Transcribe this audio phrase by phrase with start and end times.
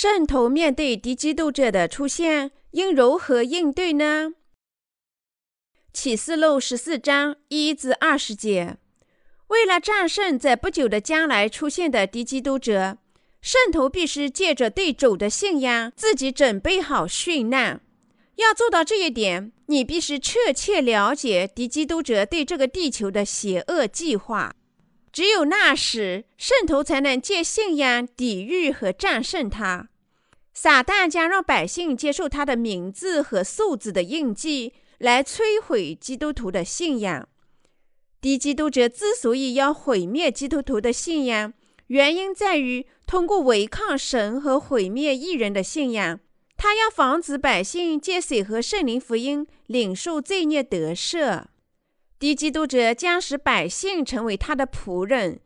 [0.00, 4.32] 圣徒面对敌基督者的出现，应如何应对呢？
[5.92, 8.76] 启示录十四章一至二十节，
[9.48, 12.98] 为了战胜在不久的将来出现的敌基督者，
[13.40, 17.80] 圣徒必须借着对主的信仰，自己准备好殉难。
[18.36, 24.54] 要做到这一点，你必须确切了解敌基督者对这个地球的邪恶计划。
[25.18, 29.88] 只有那时，圣徒才能借信仰抵御和战胜他。
[30.54, 37.28] 撒旦将让百姓接受他的名字和数字的印记，来摧毁基督徒的信仰。
[38.20, 41.52] 敌基督者之所以要毁灭基督徒的信仰，
[41.88, 46.20] 原因在于通过违抗神和毁灭异人的信仰，
[46.56, 51.46] 他要防止百姓借水和圣灵福音领受罪孽得赦。
[52.18, 55.40] 敌基督者将使百姓成为他的仆人，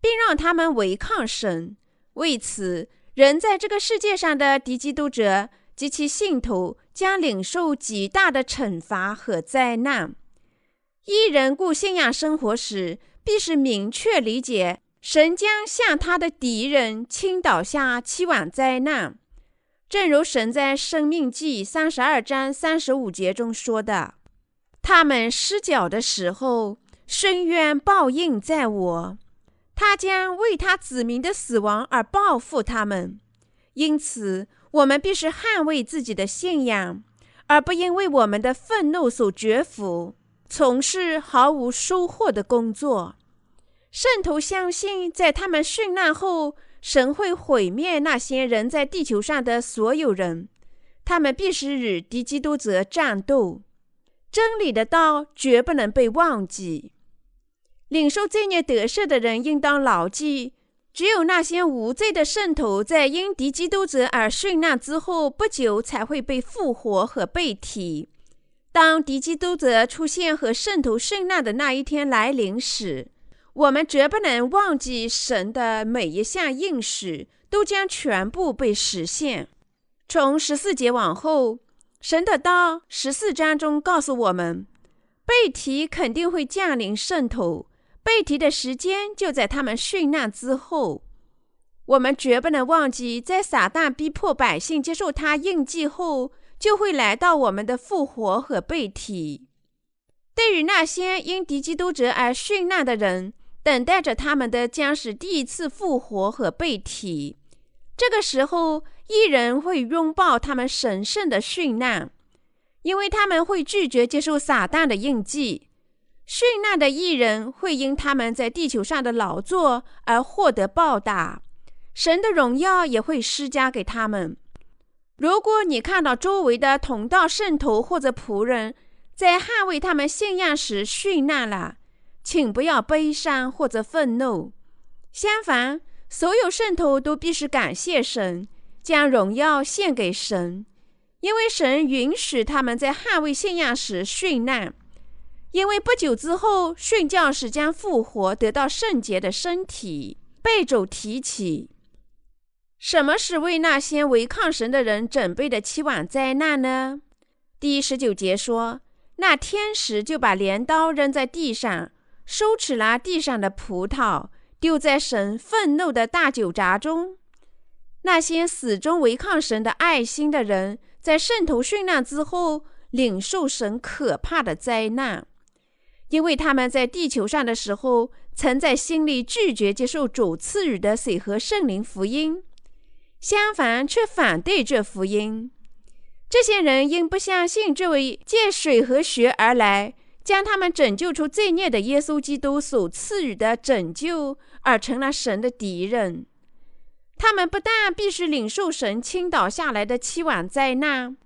[0.00, 1.76] 并让他们违抗神。
[2.14, 10.14] 为此，人在这个世界上的敌基督者及其信徒将领受极大的惩罚和灾难。
[11.06, 19.16] 一人过信仰生活时，必须明确理解，神将向他的敌人倾倒下七碗灾难，
[19.88, 24.16] 正如神在《生命记》三十二章三十五节中说的。
[24.88, 29.18] 他们失脚的时候，深渊报应在我。
[29.74, 33.20] 他将为他子民的死亡而报复他们。
[33.74, 37.02] 因此，我们必须捍卫自己的信仰，
[37.48, 40.14] 而不因为我们的愤怒所折服，
[40.48, 43.16] 从事毫无收获的工作。
[43.90, 50.48] 圣徒相信，在他们殉难后，神会毁灭那些人在地球上的所有人。
[51.04, 53.60] 他们必须与敌基督者战斗。
[54.30, 56.92] 真理的道绝不能被忘记。
[57.88, 60.52] 领受罪孽得赦的人应当牢记：
[60.92, 68.10] 只有那些无罪的圣徒，在因敌基督者而殉难之后不久，才会被复活和被提。
[68.70, 73.08] 当敌基督者出现和圣徒殉难的那一天来临时，
[73.54, 79.48] 我们绝不能忘记神的每一项应许都将全部被实现。
[80.06, 81.60] 从十四节往后。
[82.00, 84.66] 神的道十四章中告诉我们，
[85.26, 87.66] 被提肯定会降临圣徒，
[88.04, 91.02] 被提的时间就在他们殉难之后。
[91.86, 99.48] 我们绝不能忘记，在撒旦逼迫百姓接受他印记后，就会来到我们的复活和被提。
[100.36, 103.32] 对于那些因敌基督者而殉难的人，
[103.64, 107.36] 等待着他们的将是第一次复活和被提。
[107.96, 108.84] 这个时候。
[109.08, 112.10] 艺人会拥抱他们神圣的殉难，
[112.82, 115.68] 因为他们会拒绝接受撒旦的印记。
[116.26, 121.40] 殉难的艺人会因他们在地球上的劳作而获得报答，
[121.94, 124.36] 神的荣耀也会施加给他们。
[125.16, 128.74] 如果你看到周围的同道圣徒或者仆人
[129.16, 131.76] 在捍卫他们信仰时殉难了，
[132.22, 134.52] 请不要悲伤或者愤怒。
[135.10, 135.80] 相反，
[136.10, 138.46] 所有圣徒都必须感谢神。
[138.88, 140.64] 将荣耀献给神，
[141.20, 144.72] 因为神允许他们在捍卫信仰时殉难。
[145.50, 151.68] 因为不久之后，殉教士将复活，得到圣洁的身体，被主提起。
[152.78, 157.02] 什么是为那些违抗神的人准备的七晚灾难呢？
[157.60, 158.80] 第十九节说
[159.16, 161.90] ：“那天使就把镰刀扔在地上，
[162.24, 164.28] 收起了地上的葡萄，
[164.58, 167.17] 丢在神愤怒的大酒闸中。”
[168.02, 175.26] 那些始终违抗神的爱心的人，在圣徒殉难之后，领受神可怕的灾难，
[176.08, 182.42] 因为他们在地球上的时候，曾在心里拒绝接受主赐予的水和圣灵福音，
[183.20, 185.50] 相反却反对这福音。
[186.30, 196.26] 这些人因不相信这位借水和血而来，将他们拯救出罪孽的耶稣基督所赐予的拯救，而成了神的敌人。
[197.18, 201.16] 他们不但必须领受神倾倒下来的七碗灾难，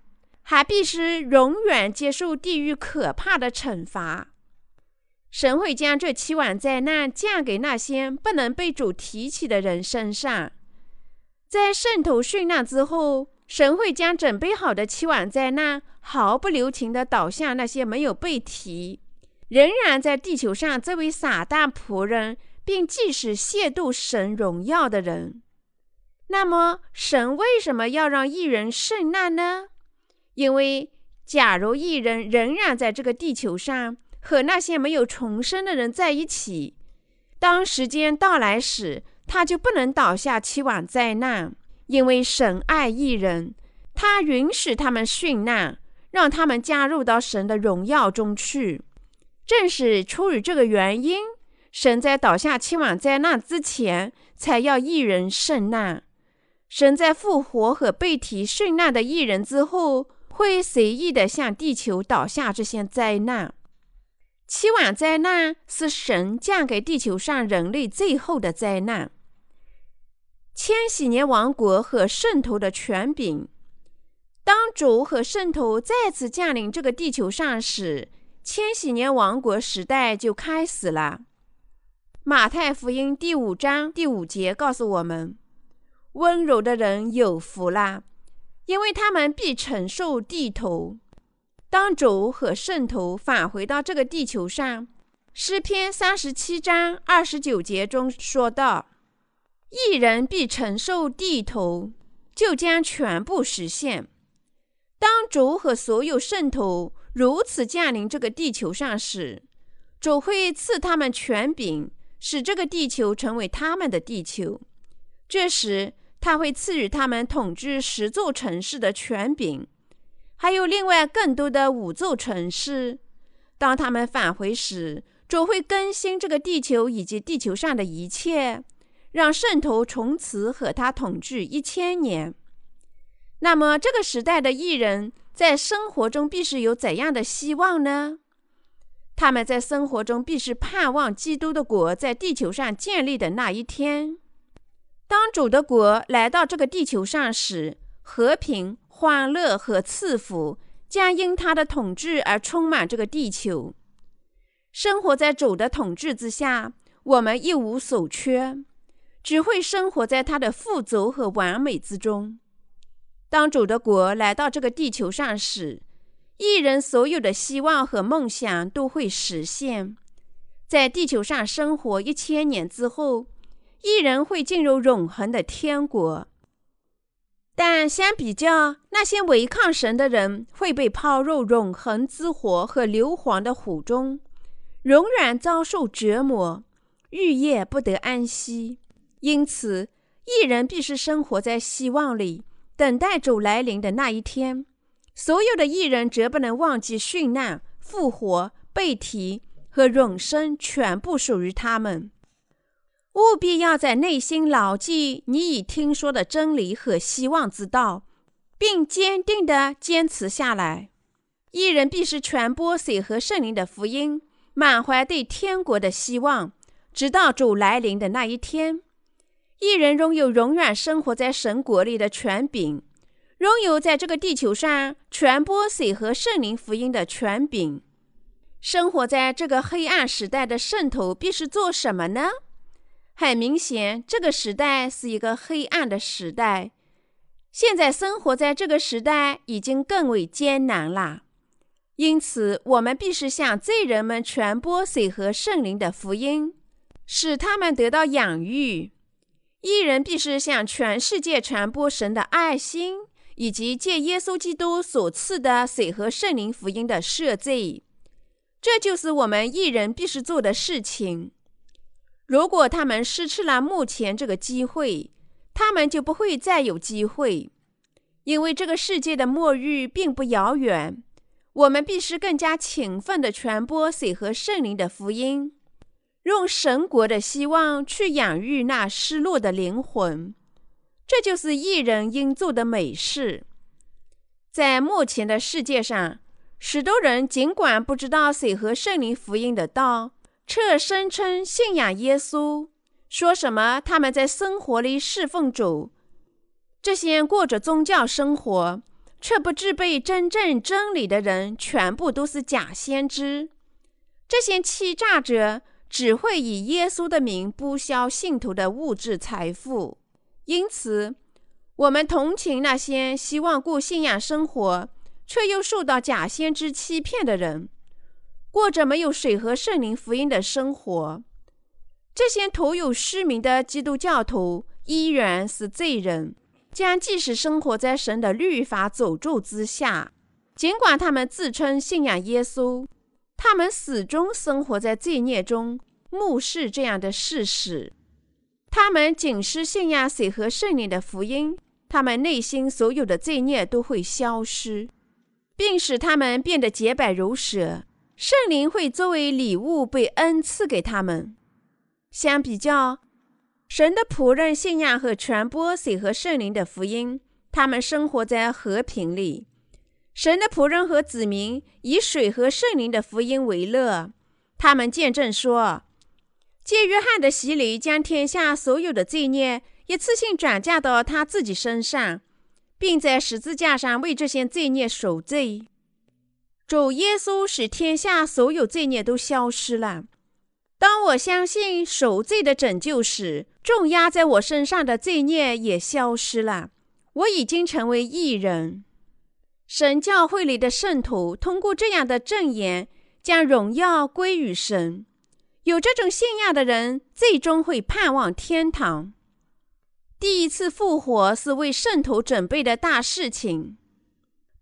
[0.42, 4.28] 还必须永远接受地狱可怕的惩罚。
[5.30, 10.52] 神会将这七碗灾难降给那些不能被主提起的人身上。
[11.48, 19.00] 在圣徒殉难之后，神会将准备好的七碗灾难毫不留情地倒向那些没有被提、
[19.48, 25.42] 仍然在地球上这位撒旦仆人，并即使亵渎神荣耀的人。
[26.32, 29.66] 那么，神为什么要让异人受难呢？
[30.32, 30.90] 因为，
[31.26, 36.74] 假如异人仍然在这个地球上和那些没有重生的人在一起，
[37.38, 41.54] 当时间到来时，他就不能倒下期望灾难，
[41.88, 43.54] 因为神爱艺人，
[43.92, 45.78] 他允许他们殉难，
[46.12, 48.80] 让他们加入到神的荣耀中去。
[49.44, 51.18] 正是出于这个原因，
[51.70, 56.04] 神在倒下期望灾难之前，才要艺人胜难。
[56.74, 63.52] 神在复活和被提殉难的艺人之后，会随意的向地球倒下这些灾难。
[64.46, 69.10] 七晚灾难是神降给地球上人类最后的灾难。
[70.54, 73.46] 千禧年王国和圣徒的权柄，
[74.42, 78.08] 当主和圣徒再次降临这个地球上时，
[78.42, 81.20] 千禧年王国时代就开始了。
[82.24, 85.36] 马太福音第五章第五节告诉我们。
[86.12, 88.02] 温柔的人有福啦，
[88.66, 90.98] 因为他们必承受地头。
[91.70, 94.86] 当主和圣徒返回到这个地球上，
[95.32, 98.90] 诗篇三十七章二十九节中说道
[99.90, 101.90] ：“一人必承受地头，
[102.34, 104.06] 就将全部实现。”
[105.00, 109.42] 当主和所有圣徒如此降临这个地球上时，
[109.98, 114.60] 主会赐他们权柄，使这个地球成为他们的地球。
[115.26, 119.66] 这时，他会赐予他们统治十座城市的权柄，
[120.36, 123.00] 还有另外更多的五座城市。
[123.58, 128.62] 当他们返回时，主会更新这个地球以及地球上的一切，
[129.10, 132.32] 让圣徒从此和他统治一千年。
[133.40, 138.18] 那么，这个时代的艺人，在生活中必是有怎样的希望呢？
[139.16, 144.18] 他们在生活中必是盼望基督的国在地球上建立的那一天。
[145.12, 150.56] 当主的国来到这个地球上时，和平、欢乐和赐福
[150.88, 153.74] 将因他的统治而充满这个地球。
[154.72, 156.72] 生活在主的统治之下，
[157.02, 158.56] 我们一无所缺，
[159.22, 162.38] 只会生活在他的富足和完美之中。
[163.28, 165.82] 当主的国来到这个地球上时，
[166.38, 169.94] 一人所有的希望和梦想都会实现。
[170.66, 173.26] 在地球上生活一千年之后。
[173.82, 176.28] 一人会进入永恒的天国，
[177.56, 184.20] 但相比较，那些违抗神的人会被抛入永恒之火和硫磺的火中，
[184.84, 186.62] 永远遭受折磨，
[187.10, 188.78] 日夜不得安息。
[189.18, 189.88] 因此，
[190.26, 192.44] 一人必须生活在希望里，
[192.76, 194.64] 等待主来临的那一天。
[195.14, 202.10] 所有的艺人则不能忘记殉难、复活、被提和永生，全部属于他们。
[203.14, 208.04] 务必要在内心牢记你已听说的真理和希望之道，
[208.56, 210.90] 并坚定地坚持下来。
[211.50, 214.22] 一人必须传播水和圣灵的福音，
[214.54, 216.52] 满怀对天国的希望，
[216.94, 218.80] 直到主来临的那一天。
[219.60, 222.82] 一人拥有永远生活在神国里的权柄，
[223.38, 227.82] 拥有在这个地球上传播水和圣灵福音的权柄。
[228.62, 232.30] 生活在这个黑暗时代的圣徒必须做什么呢？
[233.14, 236.70] 很明显，这个时代是一个黑暗的时代。
[237.52, 241.22] 现在生活在这个时代已经更为艰难了，
[241.96, 246.54] 因此我们必须向罪人们传播水和圣灵的福音，
[247.06, 248.92] 使他们得到养育。
[249.60, 252.96] 一人必须向全世界传播神的爱心，
[253.36, 257.84] 以及借耶稣基督所赐的水和圣灵福音的赦罪。
[258.60, 261.32] 这就是我们一人必须做的事情。
[262.32, 265.10] 如果他们失去了目前这个机会，
[265.52, 267.50] 他们就不会再有机会，
[268.24, 271.02] 因为这个世界的末日并不遥远。
[271.52, 275.52] 我们必须更加勤奋地传播水和圣灵的福音，
[276.22, 280.34] 用神国的希望去养育那失落的灵魂。
[281.06, 283.44] 这就是一人应做的美事。
[284.50, 286.18] 在目前的世界上，
[286.58, 290.12] 许多人尽管不知道水和圣灵福音的道。
[290.46, 292.68] 却声称信仰耶稣，
[293.08, 295.90] 说什么他们在生活里侍奉主。
[296.82, 298.82] 这些过着宗教生活
[299.20, 303.50] 却不具备真正真理的人，全部都是假先知。
[304.26, 309.98] 这些欺诈者只会以耶稣的名剥削信徒的物质财富。
[310.46, 311.14] 因此，
[311.76, 314.88] 我们同情那些希望过信仰生活
[315.26, 317.68] 却又受到假先知欺骗的人。
[318.52, 321.22] 过着没有水和圣灵福音的生活，
[322.14, 326.36] 这些徒有虚名的基督教徒依然是罪人，
[326.70, 330.12] 将即使生活在神的律法诅咒之下。
[330.54, 332.86] 尽管他们自称信仰耶稣，
[333.38, 335.80] 他们始终生活在罪孽中，
[336.10, 337.94] 目视这样的事实。
[338.70, 341.56] 他们仅是信仰水和圣灵的福音，
[341.88, 344.90] 他们内心所有的罪孽都会消失，
[345.56, 347.84] 并使他们变得洁白如蛇。
[348.16, 351.36] 圣灵会作为礼物被恩赐给他们。
[352.10, 352.98] 相比较，
[353.68, 359.46] 神的仆人信仰和传播水和圣灵的福音，他们生活在和平里。
[360.14, 364.12] 神的仆人和子民以水和圣灵的福音为乐，
[364.58, 365.84] 他们见证说，
[366.62, 369.62] 借约翰的洗礼，将天下所有的罪孽。
[369.86, 372.20] 一次性转嫁到他自己身上，
[372.78, 375.66] 并在十字架上为这些罪孽赎罪。
[376.72, 380.04] 主耶稣使天下所有罪孽都消失了。
[380.78, 386.70] 当我相信赎罪的拯救时，重压在我身上的罪孽也消失了。
[387.12, 388.84] 我已经成为义人。
[389.66, 392.88] 神教会里的圣徒通过这样的证言，
[393.22, 395.04] 将荣耀归于神。
[395.64, 399.12] 有这种信仰的人，最终会盼望天堂。
[400.18, 403.76] 第一次复活是为圣徒准备的大事情。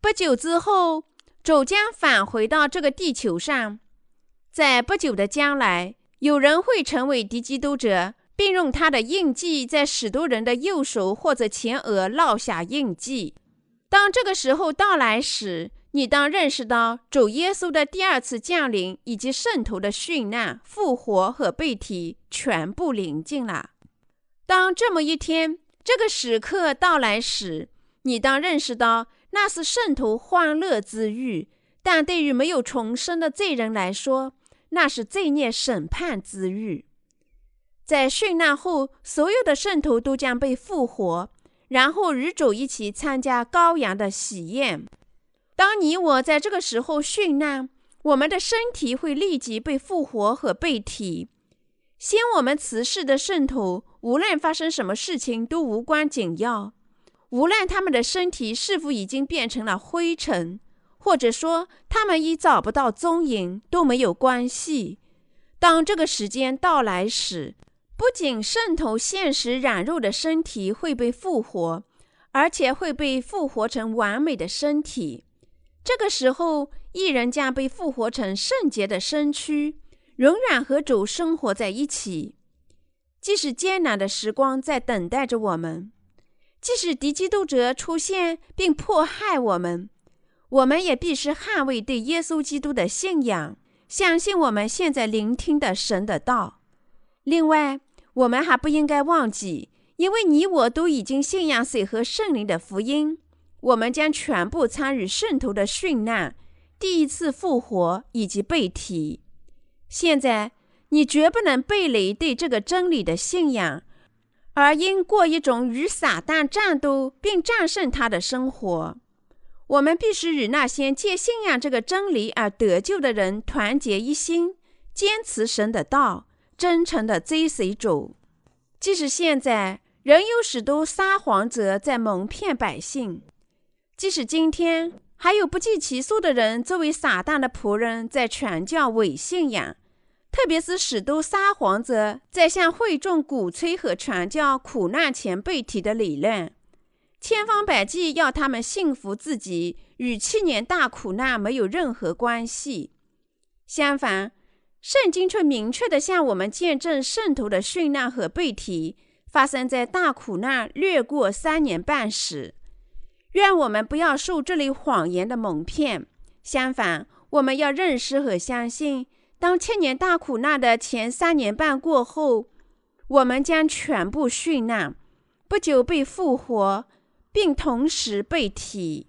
[0.00, 1.04] 不久之后，
[1.42, 3.78] 主将返回到这个地球上。
[4.50, 13.34] 在不久的将来，有人会成为敌基督者，并用他的印记在许多人的右手或者前额烙下印记。
[13.88, 23.70] 当这个时候到来时，你当认识到主耶稣的第二次降临以及圣徒的殉难、复活和被提全部临近了。
[24.46, 27.68] 当这么一天，这个时刻到来时，
[28.02, 31.46] 你当认识到那是圣徒欢乐之日；
[31.82, 34.34] 但对于没有重生的罪人来说，
[34.70, 36.84] 那是罪孽审判之日。
[37.84, 41.30] 在殉难后，所有的圣徒都将被复活，
[41.68, 44.86] 然后与主一起参加羔羊的喜宴。
[45.56, 47.68] 当你我在这个时候殉难，
[48.02, 51.28] 我们的身体会立即被复活和被提。
[51.98, 56.72] 先我们辞世的圣徒，无论发生什么事情都无关紧要，
[57.30, 60.60] 无论他们的身体是否已经变成了灰尘，
[60.98, 64.98] 或者说他们已找不到踪影，都没有关系。
[65.58, 67.54] 当这个时间到来时，
[67.96, 71.84] 不仅渗透现实染肉的身体会被复活，
[72.32, 75.24] 而且会被复活成完美的身体。
[75.84, 79.76] 这个时候，一人将被复活成圣洁的身躯。
[80.16, 82.34] 永远和主生活在一起，
[83.22, 85.90] 即使艰难的时光在等待着我们，
[86.60, 89.88] 即使敌基督者出现并迫害我们，
[90.50, 93.56] 我们也必须捍卫对耶稣基督的信仰，
[93.88, 96.60] 相信我们现在聆听的神的道。
[97.24, 97.80] 另外，
[98.14, 103.18] 我们还不应该忘记，因为你我都已经信仰水和圣灵的福音，
[103.60, 106.34] 我们将全部参与圣徒的殉难、
[106.78, 109.20] 第一次复活以及被提。
[109.88, 110.52] 现在，
[110.90, 113.82] 你绝不能背离对这个真理的信仰，
[114.60, 118.96] 而应过一种与撒旦战斗并战胜他的生活。
[119.66, 124.56] 我们必须与那些借信仰这个真理而得救的人团结一心，
[124.92, 126.26] 坚持神的道，
[126.56, 128.16] 真诚地追随主。
[128.80, 133.22] 即使现在仍有许多撒谎者在蒙骗百姓，
[133.96, 139.76] 即使今天还有不计其数的人作为撒旦的仆人在传教伪信仰。
[140.32, 146.52] 特别是许多撒谎者在向会众鼓吹和传教苦难前被提的理论，
[147.20, 152.92] 千方百计要他们信服自己与七年大苦难没有任何关系。
[153.66, 154.30] 相反，
[154.80, 158.96] 圣经却明确地向我们见证圣徒的殉难和被提
[159.26, 162.54] 发生在大苦难略过三年半时。
[163.32, 166.06] 愿我们不要受这类谎言的蒙骗，
[166.42, 169.06] 相反，我们要认识和相信。
[169.40, 172.50] 当千年大苦难的前三年半过后，
[173.08, 174.94] 我们将全部殉难，
[175.48, 176.84] 不久被复活，
[177.32, 179.06] 并同时被提。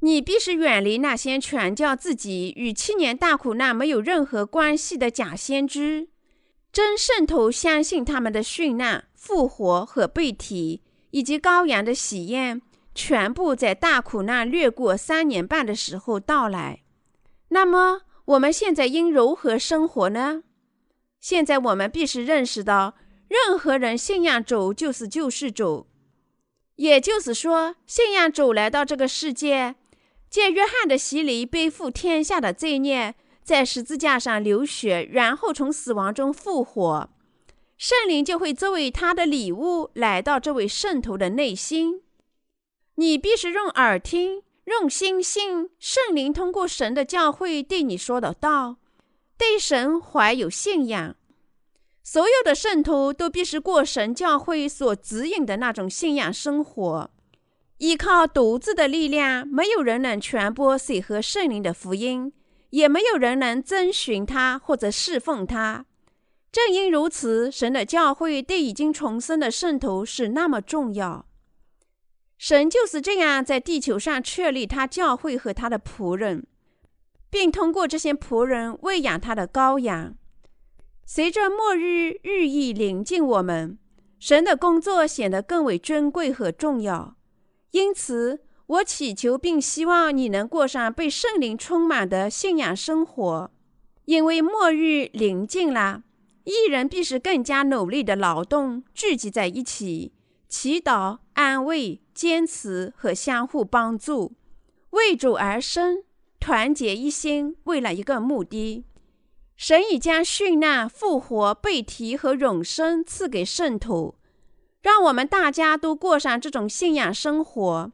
[0.00, 6.08] 你必须远离那些传教自己与七年大苦难没有任何关系的假先知。
[6.72, 10.82] 真圣徒相信他们的殉难、复活和被提，
[11.12, 12.60] 以及羔羊的喜宴，
[12.92, 16.82] 全部在大苦难略过三年半的时候到来。
[17.50, 18.00] 那么。
[18.26, 20.44] 我们现在应如何生活呢？
[21.20, 22.94] 现在我们必须认识到，
[23.28, 25.86] 任何人信仰主就是救世主，
[26.76, 29.74] 也就是说，信仰主来到这个世界，
[30.30, 37.10] 借约翰的洗礼背负天下的罪孽，在十字架上流血，然后从死亡中复活，
[37.76, 42.02] 圣灵就会作为他的礼物来到这位圣徒的内心。
[42.94, 44.43] 你必须用耳听。
[44.64, 48.76] 用心信圣灵通过神的教会对你说的道，
[49.36, 51.16] 对神怀有信仰。
[52.02, 57.10] 所有的圣徒都必须过神教会所指引的那种信仰生活，
[57.78, 62.32] 依靠独自的力量，没有人能传播水和圣灵的福音，
[62.70, 65.86] 也没有人能遵循他或者侍奉他。
[66.52, 71.26] 正因如此，神的教会对已经重生的圣徒是那么重要。
[72.36, 76.46] 神就是这样在地球上确立他教会和他的仆人，
[77.30, 80.14] 并通过这些仆人喂养他的羔羊。
[81.06, 83.78] 随着末日日益临近，我们
[84.18, 87.16] 神的工作显得更为珍贵和重要。
[87.72, 93.50] 因此，我祈求并希望你能过上被圣灵充满的信仰生活，
[94.06, 96.02] 因为末日临近了。
[96.44, 100.12] 艺人必须更加努力的劳动，聚集在一起，
[100.56, 104.34] 祈祷、安慰、坚持和相互帮助，
[104.90, 106.04] 为主而生，
[106.38, 108.84] 团结一心，为了一个目的。
[109.56, 114.14] 神已将殉难、复活、被提和永生赐给圣徒，
[114.80, 117.90] 让我们大家都过上这种信仰生活，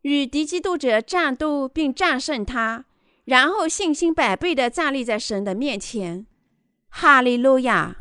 [0.00, 2.86] 与敌基督者战斗并战胜他，
[3.26, 6.24] 然后信心百倍地站立在神的面前。
[6.88, 7.98] 哈利路亚。